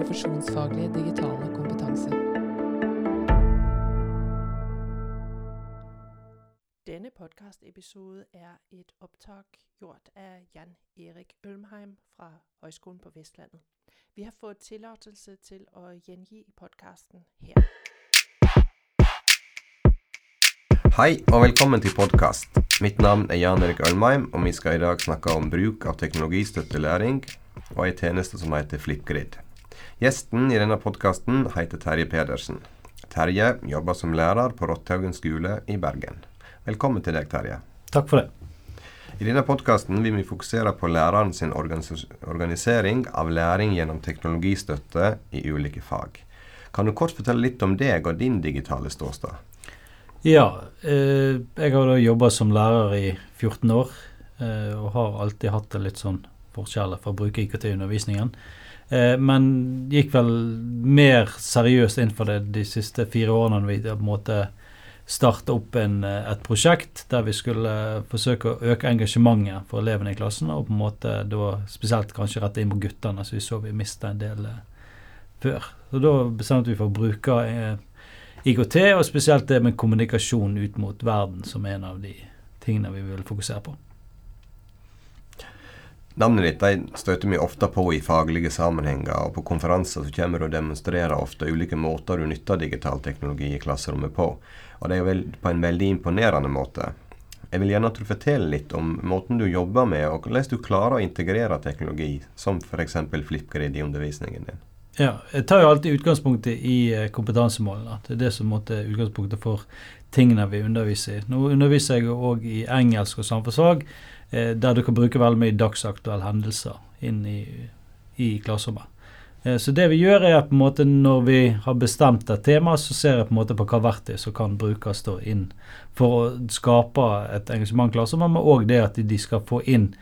[0.00, 2.10] profesjonsfaglige digitale kompetanse.
[6.86, 9.44] Denne podcastepisode er et opptak
[9.80, 12.30] gjort av Jan Erik Ølmheim fra
[12.62, 13.60] Høgskolen på Vestlandet.
[14.16, 17.60] Vi har fått tillatelse til å gjengi podkasten her.
[20.96, 22.56] Hei og velkommen til podkast.
[22.80, 26.00] Mitt navn er Jan Erik Ølmheim, og vi skal i dag snakke om bruk av
[26.00, 27.20] teknologistøttelæring
[27.76, 29.36] og ei tjeneste som heter Flipgrid.
[30.00, 32.60] Gjesten i denne podkasten heter Terje Pedersen.
[33.10, 36.22] Terje jobber som lærer på Rotthaugen skole i Bergen.
[36.64, 37.58] Velkommen til deg, Terje.
[37.90, 38.28] Takk for det.
[39.20, 45.42] I denne podkasten vil vi fokusere på læreren sin organisering av læring gjennom teknologistøtte i
[45.50, 46.22] ulike fag.
[46.72, 49.34] Kan du kort fortelle litt om deg og din digitale ståsted?
[50.24, 53.90] Ja, eh, jeg har da jobba som lærer i 14 år,
[54.38, 56.20] eh, og har alltid hatt det litt sånn
[56.56, 58.32] forskjell for å bruke IKT i undervisningen.
[58.90, 59.50] Eh, men
[59.92, 60.30] gikk vel
[61.00, 64.40] mer seriøst inn for det de siste fire årene når vi på en måte
[65.10, 70.12] starte opp en, eh, et prosjekt der vi skulle forsøke å øke engasjementet for elevene
[70.12, 73.42] i klassen, og på en måte da spesielt kanskje rette inn på guttene, så vi
[73.42, 74.62] så vi mista en del eh,
[75.42, 75.66] før.
[75.90, 77.76] Så da bestemte vi for å bruke eh,
[78.44, 82.14] IKT, og spesielt det med kommunikasjon ut mot verden, som en av de
[82.62, 83.74] tingene vi vil fokusere på.
[86.14, 90.48] Navnet ditt støter vi ofte på i faglige sammenhenger, og på konferanser så kommer du
[90.48, 94.32] og demonstrerer ofte ulike måter du nytter digital teknologi i klasserommet på.
[94.80, 96.90] Og det er vel på en veldig imponerende måte.
[97.50, 100.58] Jeg vil gjerne at du forteller litt om måten du jobber med, og hvordan du
[100.62, 102.98] klarer å integrere teknologi, som f.eks.
[103.30, 104.60] Flipgrid i undervisningen din.
[104.98, 108.00] Ja, jeg tar jo alltid utgangspunktet i eh, kompetansemålene.
[108.06, 109.62] Det er det som er utgangspunktet for
[110.14, 111.26] tingene vi underviser i.
[111.30, 113.84] Nå underviser jeg òg i engelsk og samfunnsfag,
[114.30, 117.40] eh, der du kan bruke veldig mye dagsaktuelle hendelser inn i,
[118.16, 118.88] i klasserommet.
[119.42, 122.76] Eh, så det vi gjør er på en måte når vi har bestemt et tema,
[122.76, 125.50] så ser jeg på en måte på hva verktøy som kan brukes da inn
[125.96, 129.92] for å skape et engasjement i klasserommet, men òg det at de skal få inn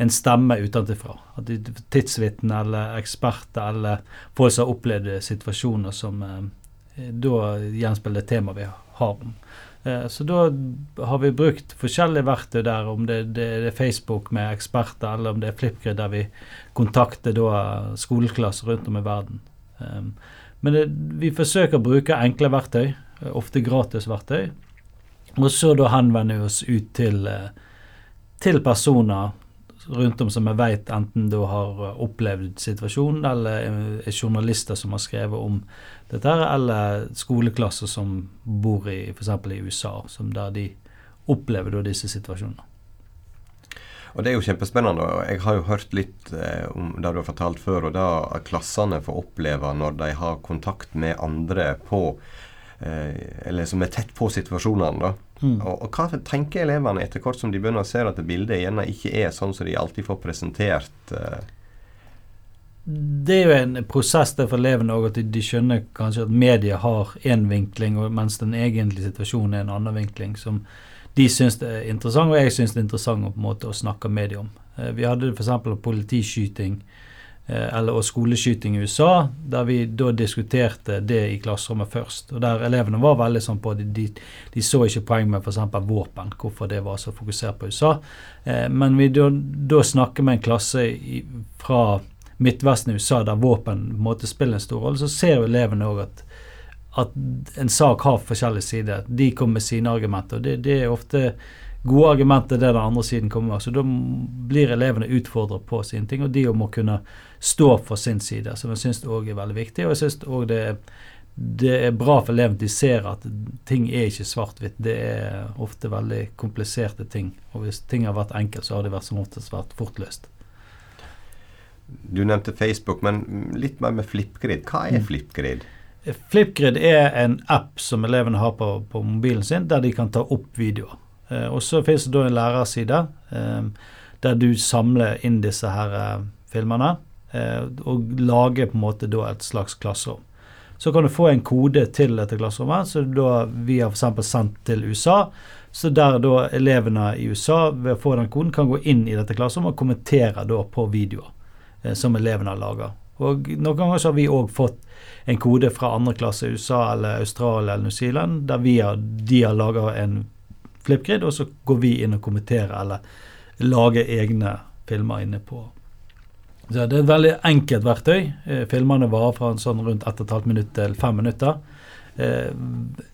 [0.00, 1.16] en stemme utenfra.
[1.38, 1.50] At
[1.92, 4.02] tidsvitner eller eksperter eller
[4.36, 9.36] folk som har opplevd situasjoner som eh, da gjenspeiler temaet vi har om.
[9.84, 10.44] Eh, så da
[11.06, 15.34] har vi brukt forskjellige verktøy der, om det, det, det er Facebook med eksperter, eller
[15.34, 16.26] om det er Flipgrid der vi
[16.78, 19.42] kontakter da skoleklasser rundt om i verden.
[19.80, 20.04] Eh,
[20.62, 20.86] men det,
[21.18, 24.52] vi forsøker å bruke enkle verktøy, eh, ofte gratis verktøy,
[25.38, 27.48] og så da henvender vi oss ut til, eh,
[28.42, 29.32] til personer
[29.88, 33.66] rundt om som jeg vet enten da har opplevd situasjonen, eller
[34.06, 35.62] er journalister som har skrevet om
[36.10, 39.32] dette, eller skoleklasser som bor i f.eks.
[39.50, 40.68] i USA, som der de
[41.32, 42.68] opplever da disse situasjonene.
[44.12, 45.02] Og Det er jo kjempespennende.
[45.02, 48.44] og Jeg har jo hørt litt eh, om det du har fortalt før, og det
[48.48, 52.18] klassene får oppleve når de har kontakt med andre på
[52.80, 53.16] eh,
[53.48, 55.00] Eller som er tett på situasjonene.
[55.00, 55.14] da.
[55.42, 55.56] Mm.
[55.60, 58.86] Og, og, Hva tenker elevene etter hvert som de begynner å se at bildet gjerne
[58.90, 60.94] ikke er sånn som de alltid får presentert?
[61.10, 61.42] Eh?
[62.84, 66.32] Det er jo en prosess der for elevene òg, at de, de, skjønner kanskje at
[66.34, 70.34] media har én vinkling, mens den egentlige situasjonen er en annen vinkling.
[70.38, 70.64] som
[71.14, 73.76] de syns er interessant, og jeg syns det er interessant å, på en måte, å
[73.76, 74.50] snakke med dem om.
[74.78, 75.50] Eh, vi hadde f.eks.
[75.84, 76.80] politiskyting
[77.52, 82.32] eller og skoleskyting i USA, der vi da diskuterte det i klasserommet først.
[82.32, 84.06] og Der elevene var veldig sånn på de, de,
[84.54, 85.58] de så ikke poeng med f.eks.
[85.88, 87.96] våpen, hvorfor det var så fokusert på USA.
[88.44, 89.28] Eh, men vi da,
[89.74, 91.22] da snakker med en klasse i,
[91.60, 92.00] fra
[92.42, 96.22] Midtvesten i USA der våpen måtte spille en stor rolle, så ser elevene òg at,
[97.02, 97.12] at
[97.60, 99.04] en sak har forskjellige sider.
[99.06, 100.40] De kommer med sine argumenter.
[100.40, 101.34] og det, det er ofte
[101.82, 103.62] gode argumenter det den andre siden kommer med.
[103.62, 103.82] Så da
[104.48, 107.00] blir elevene utfordret på sine ting, og de må kunne
[107.38, 109.86] stå for sin side, som jeg syns òg er veldig viktig.
[109.86, 110.60] Og jeg syns òg det,
[111.34, 113.26] det, er bra for elevene de ser at
[113.68, 114.78] ting er ikke svart-hvitt.
[114.78, 117.34] Det er ofte veldig kompliserte ting.
[117.52, 120.30] Og hvis ting har vært enkelt, så har det vært som oftest vært fortløst.
[121.86, 124.62] Du nevnte Facebook, men litt mer med Flipgrid.
[124.70, 125.06] Hva er mm.
[125.10, 125.66] Flipgrid?
[126.30, 130.22] Flipgrid er en app som elevene har på, på mobilen sin, der de kan ta
[130.22, 130.94] opp videoer.
[131.32, 133.62] Eh, og så finnes det da en lærerside eh,
[134.22, 136.96] der du samler inn disse her eh, filmene
[137.32, 140.20] og lager på en måte da et slags klasserom.
[140.76, 144.26] Så kan du få en kode til dette klasserommet, så da vi har f.eks.
[144.28, 145.30] sendt til USA.
[145.72, 149.16] Så der da elevene i USA ved å få den koden kan gå inn i
[149.16, 151.32] dette klasserommet og kommentere da på videoer.
[151.96, 152.90] Som elevene har laga.
[153.24, 154.84] Og Noen ganger så har vi òg fått
[155.24, 159.42] en kode fra andre klasse i USA eller Australia eller New Zealand, der har, de
[159.42, 160.26] har laga en
[160.86, 163.04] flipgrid, og så går vi inn og kommenterer eller
[163.62, 164.56] lager egne
[164.88, 165.62] filmer inne på
[166.70, 168.20] Så det er et veldig enkelt verktøy.
[168.46, 171.58] Eh, filmene varer fra sånn rundt 1 12 minutt til 5 minutter.
[172.16, 172.52] Eh,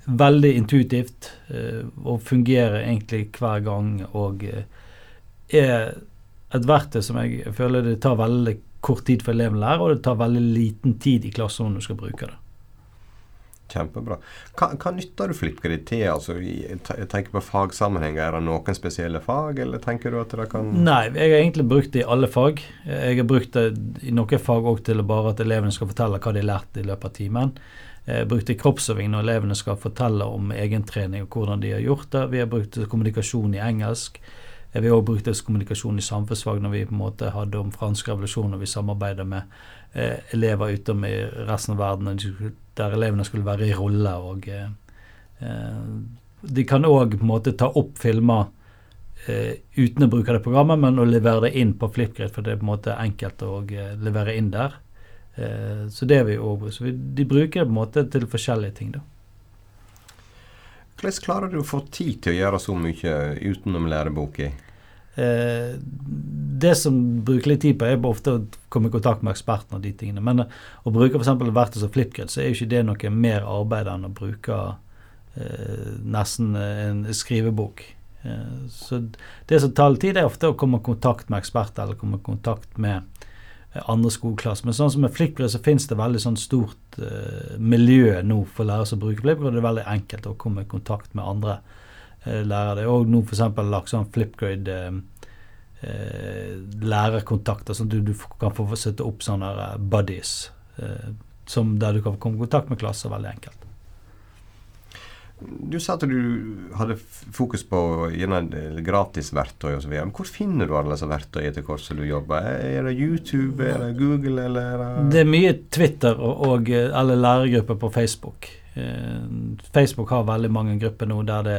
[0.07, 3.91] veldig intuitivt eh, og fungerer egentlig hver gang.
[4.13, 5.97] Og er
[6.55, 9.97] et verktøy som jeg føler det tar veldig kort tid for eleven å lære, og
[9.97, 12.39] det tar veldig liten tid i klasserommet når du skal bruke det.
[13.69, 14.19] Kjempebra.
[14.59, 16.07] Hva, hva nytter du FlippGrid til?
[16.13, 18.23] Altså, jeg tenker på fagsammenhenger.
[18.25, 21.69] Er det noen spesielle fag, eller tenker du at det kan Nei, jeg har egentlig
[21.69, 22.63] brukt det i alle fag.
[22.89, 23.67] Jeg har brukt det
[24.09, 26.87] i noen fag òg til bare at elevene skal fortelle hva de har lært i
[26.89, 27.55] løpet av timen.
[28.09, 31.75] Jeg har brukt det i kroppsøving når elevene skal fortelle om egentrening og hvordan de
[31.77, 32.23] har gjort det.
[32.33, 34.17] Vi har brukt kommunikasjon i engelsk.
[34.73, 38.11] Vi har også brukt kommunikasjon i samfunnsfag når vi på en måte hadde om fransk
[38.11, 39.43] revolusjon og vi samarbeidet med
[39.95, 41.15] eh, elever utom i
[41.49, 44.15] resten av verden der elevene skulle være i rolle.
[44.15, 44.69] og eh,
[45.41, 45.83] eh
[46.41, 47.17] De kan òg
[47.59, 48.47] ta opp filmer
[49.27, 52.53] eh, uten å bruke det programmet, men å levere det inn på Flipgrid, for det
[52.53, 54.77] er på en måte enkelt å eh, levere inn der.
[55.35, 58.27] Eh, så det er vi også, så vi, De bruker det på en måte til
[58.27, 58.93] forskjellige ting.
[58.93, 59.01] da.
[60.99, 64.49] Hvordan klarer du å få tid til å gjøre så mye utenom læreboka?
[65.19, 65.77] Eh,
[66.59, 66.97] det som
[67.27, 69.79] bruker litt tid på, er ofte å komme i kontakt med ekspertene.
[69.79, 70.23] og de tingene.
[70.23, 71.31] Men eh, å bruke f.eks.
[71.55, 74.59] verktøy som FlippGrid, så er jo ikke det noe mer arbeid enn å bruke
[75.39, 77.85] eh, nesten en skrivebok.
[78.23, 79.01] Eh, så
[79.47, 82.19] det som tar litt tid, er ofte å komme i kontakt med eksperter eller komme
[82.19, 83.07] i kontakt med
[83.75, 84.67] andre skogklasser.
[84.67, 88.69] Men sånn som med FlippGrid så finnes det veldig sånn stort uh, miljø nå for
[88.69, 89.55] lærere som bruker FlippGrid.
[89.55, 91.59] Det er veldig enkelt å komme i kontakt med andre
[92.25, 92.79] uh, lærere.
[92.79, 93.45] Det er òg nå f.eks.
[93.69, 94.91] lagt sånn FlippGrid uh,
[96.83, 100.49] lærerkontakter, sånn at du, du, kan få sette opp sånne buddies
[101.47, 103.68] som der du kan komme i kontakt med klasser veldig enkelt.
[105.41, 106.97] Du sa at du hadde
[107.35, 107.81] fokus på
[108.87, 109.95] gratisverktøy osv.
[110.15, 112.49] Hvor finner du alle disse verktøyene etter hvert som du jobber?
[112.59, 116.73] Er det YouTube, er det Google, eller er det Det er mye Twitter og, og
[116.75, 118.51] eller lærergrupper på Facebook.
[118.75, 119.23] Eh,
[119.75, 121.59] Facebook har veldig mange grupper nå der det,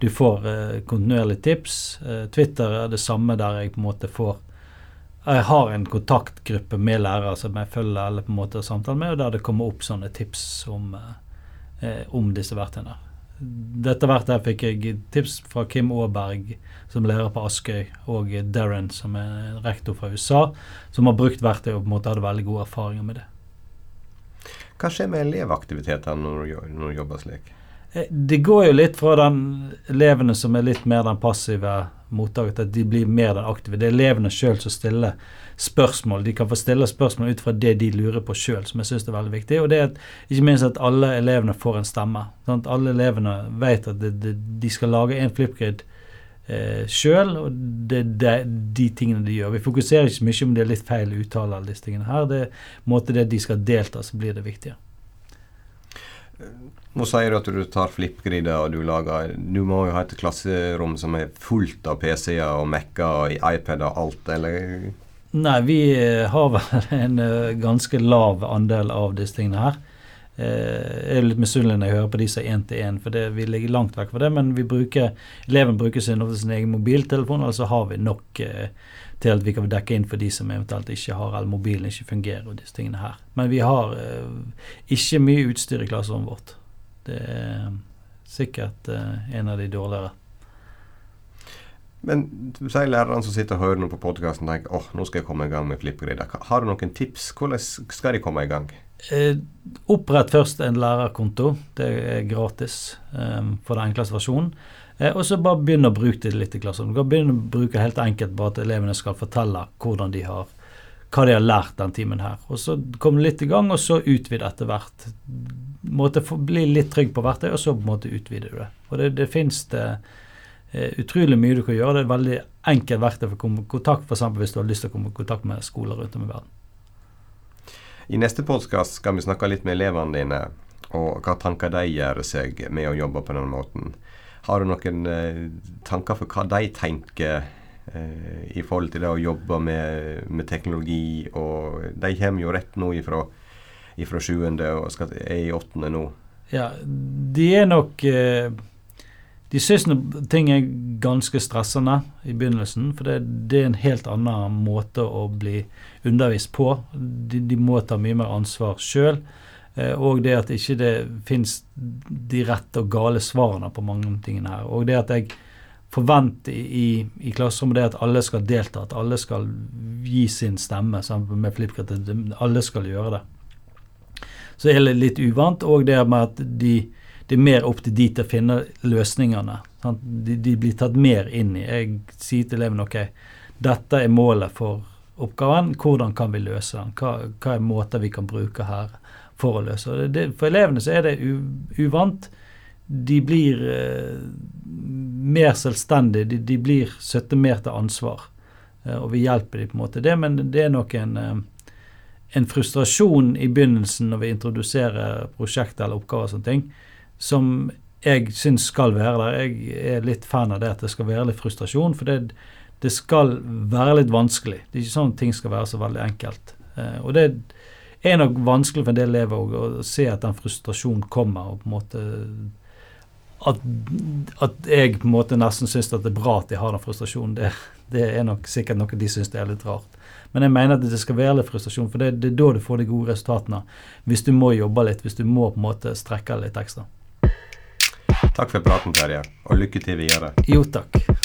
[0.00, 1.78] du får eh, kontinuerlig tips.
[2.04, 4.36] Eh, Twitter er det samme der jeg på en måte får
[5.24, 9.14] jeg har en kontaktgruppe med lærere som jeg følger eller på en måte samtaler med,
[9.14, 10.90] og der det kommer opp sånne tips om,
[11.80, 12.98] eh, om disse verktøyene.
[13.84, 16.54] Dette hvert der fikk jeg tips fra Kim Aaberg,
[16.92, 20.46] som lærer på Askøy, og Darren, som er rektor fra USA,
[20.94, 23.26] som har brukt verktøy og på en måte hadde veldig gode erfaringer med det.
[24.80, 26.48] Hva skjer med elevaktivitetene når,
[26.80, 27.52] du jobber slik?
[28.10, 29.38] Det går jo litt fra den
[29.92, 31.74] elevene som er litt mer den passive
[32.14, 33.78] mottaker, at de blir mer den aktive.
[33.78, 35.14] Det er elevene sjøl som stiller
[35.56, 36.24] spørsmål.
[36.26, 39.08] De kan få stille spørsmål ut fra det de lurer på sjøl, som jeg syns
[39.08, 39.60] er veldig viktig.
[39.62, 42.26] Og det er at, ikke minst at alle elevene får en stemme.
[42.48, 42.70] Sant?
[42.70, 45.84] Alle elevene vet at de skal lage en flipgrid
[46.48, 47.60] eh, sjøl, og
[47.90, 49.54] det er de tingene de gjør.
[49.54, 52.26] Vi fokuserer ikke så mye om det er litt feil uttale alle disse tingene her.
[52.30, 54.74] Det er måte det de skal delta, så blir det viktige.
[56.94, 60.14] Nå sier du at du tar flipgrider og du lager Du må jo ha et
[60.18, 64.92] klasserom som er fullt av PC-er og Mac-er og iPad og alt, eller?
[65.34, 69.80] Nei, vi eh, har vel en eh, ganske lav andel av disse tingene her.
[70.36, 73.00] Eh, jeg er litt misunnelig når jeg hører på de som er én til én,
[73.02, 74.30] for det, vi ligger langt vekk fra det.
[74.34, 75.12] Men vi bruker,
[75.48, 78.68] eleven bruker sin, sin egen mobiltelefon, altså har vi nok eh,
[79.22, 82.10] til at vi kan dekke inn for de som eventuelt ikke har, eller mobilen ikke
[82.10, 82.46] fungerer.
[82.48, 83.18] og disse tingene her.
[83.34, 86.56] Men vi har eh, ikke mye utstyr i klasserommet vårt.
[87.04, 87.72] Det er
[88.28, 90.12] sikkert eh, en av de dårligere.
[92.04, 92.26] Men
[92.60, 95.46] sier lærerne som sitter og hører noe på podkasten tenker åh, nå skal jeg komme
[95.48, 96.26] i gang med flippgrida.
[96.50, 97.30] Har du noen tips?
[97.38, 98.68] Hvordan skal de komme i gang?
[99.12, 99.36] Eh,
[99.92, 101.54] opprett først en lærerkonto.
[101.76, 104.52] Det er gratis eh, for den enkleste versjonen.
[104.98, 106.92] Eh, og så bare begynne å bruke det litt i klassen.
[106.92, 110.52] Du kan begynne å bruke helt enkelt bare at elevene skal fortelle hvordan de har
[111.14, 112.40] hva de har lært den timen her.
[112.50, 115.06] Og så kom litt i gang, og så utvid etter hvert.
[115.84, 118.68] Måte bli litt trygg på verktøy, og så på en måte utvide du det.
[118.90, 119.88] Og det, det finnes det
[120.74, 121.92] Eh, utrolig mye du kan gjøre.
[121.94, 122.36] Det er et veldig
[122.72, 124.24] enkelt verktøy for å komme i kontakt, f.eks.
[124.40, 126.48] hvis du har lyst til å komme i kontakt med skoler rundt om i verden.
[128.10, 130.40] I neste podkast skal vi snakke litt med elevene dine,
[130.90, 133.94] og hva tanker de gjør seg med å jobbe på denne måten.
[134.48, 135.38] Har du noen eh,
[135.86, 137.46] tanker for hva de tenker
[137.94, 141.28] eh, i forhold til det å jobbe med, med, teknologi?
[141.38, 143.22] Og de kommer jo rett nå ifra,
[144.00, 146.04] ifra sjuende og skal, er i åttende nå.
[146.52, 148.52] Ja, de er nok eh,
[149.54, 149.84] de syns
[150.32, 150.64] ting er
[150.98, 155.60] ganske stressende i begynnelsen, for det, det, er en helt annen måte å bli
[156.02, 156.72] undervist på.
[156.94, 159.20] De, de må ta mye mer ansvar sjøl.
[159.74, 160.92] Eh, og det at ikke det
[161.28, 164.66] fins de rette og gale svarene på mange av tingene her.
[164.66, 165.30] Og det at jeg
[165.94, 169.46] forventer i, i, klasserommet det at alle skal delta, at alle skal
[170.02, 171.94] gi sin stemme med Flipkart.
[172.42, 173.22] Alle skal gjøre det.
[174.56, 175.62] Så er det litt uvant.
[175.62, 176.74] Og det med at de,
[177.26, 179.60] det er mer opp til de til å finne løsningene.
[179.84, 181.64] De, de blir tatt mer inn i.
[181.64, 182.98] Jeg sier til elevene ok,
[183.64, 184.82] dette er målet for
[185.16, 185.74] oppgaven.
[185.80, 186.94] Hvordan kan vi løse den?
[186.98, 188.96] Hva, hva er måter vi kan bruke her
[189.40, 190.08] for å løse det?
[190.14, 191.38] det for elevene så er det u,
[191.78, 192.30] uvant.
[192.86, 194.20] De blir eh,
[195.24, 196.28] mer selvstendige.
[196.32, 198.28] De, de blir søtte mer til ansvar.
[198.84, 201.34] Eh, og vi hjelper dem på en måte det, men det er nok en, eh,
[202.32, 206.64] en frustrasjon i begynnelsen når vi introduserer prosjekter eller oppgaver og sånne ting,
[207.18, 207.70] som
[208.04, 209.38] jeg syns skal være der.
[209.44, 211.94] Jeg er litt fan av det at det skal være litt frustrasjon.
[211.94, 212.34] for det
[212.84, 213.38] det skal
[213.72, 214.60] være litt vanskelig.
[214.68, 216.54] Det er ikke sånn at ting skal være så veldig enkelt.
[216.76, 217.24] Eh, og det
[218.04, 221.54] er nok vanskelig for en del elever å, å se at den frustrasjonen kommer.
[221.54, 222.02] og på en måte
[223.46, 223.60] at,
[224.44, 227.36] at jeg på en måte nesten syns det er bra at de har den frustrasjonen,
[227.38, 227.52] det,
[227.92, 230.00] det er nok sikkert noe de syns er litt rart.
[230.34, 232.62] Men jeg mener at det skal være litt frustrasjon, for det, det er da du
[232.62, 233.62] får de gode resultatene.
[234.10, 236.88] Hvis du må jobbe litt, hvis du må på en måte strekke litt ekstra.
[238.34, 240.34] Takk for praten, Terje, og lykke til videre.
[240.50, 241.22] Jo, takk.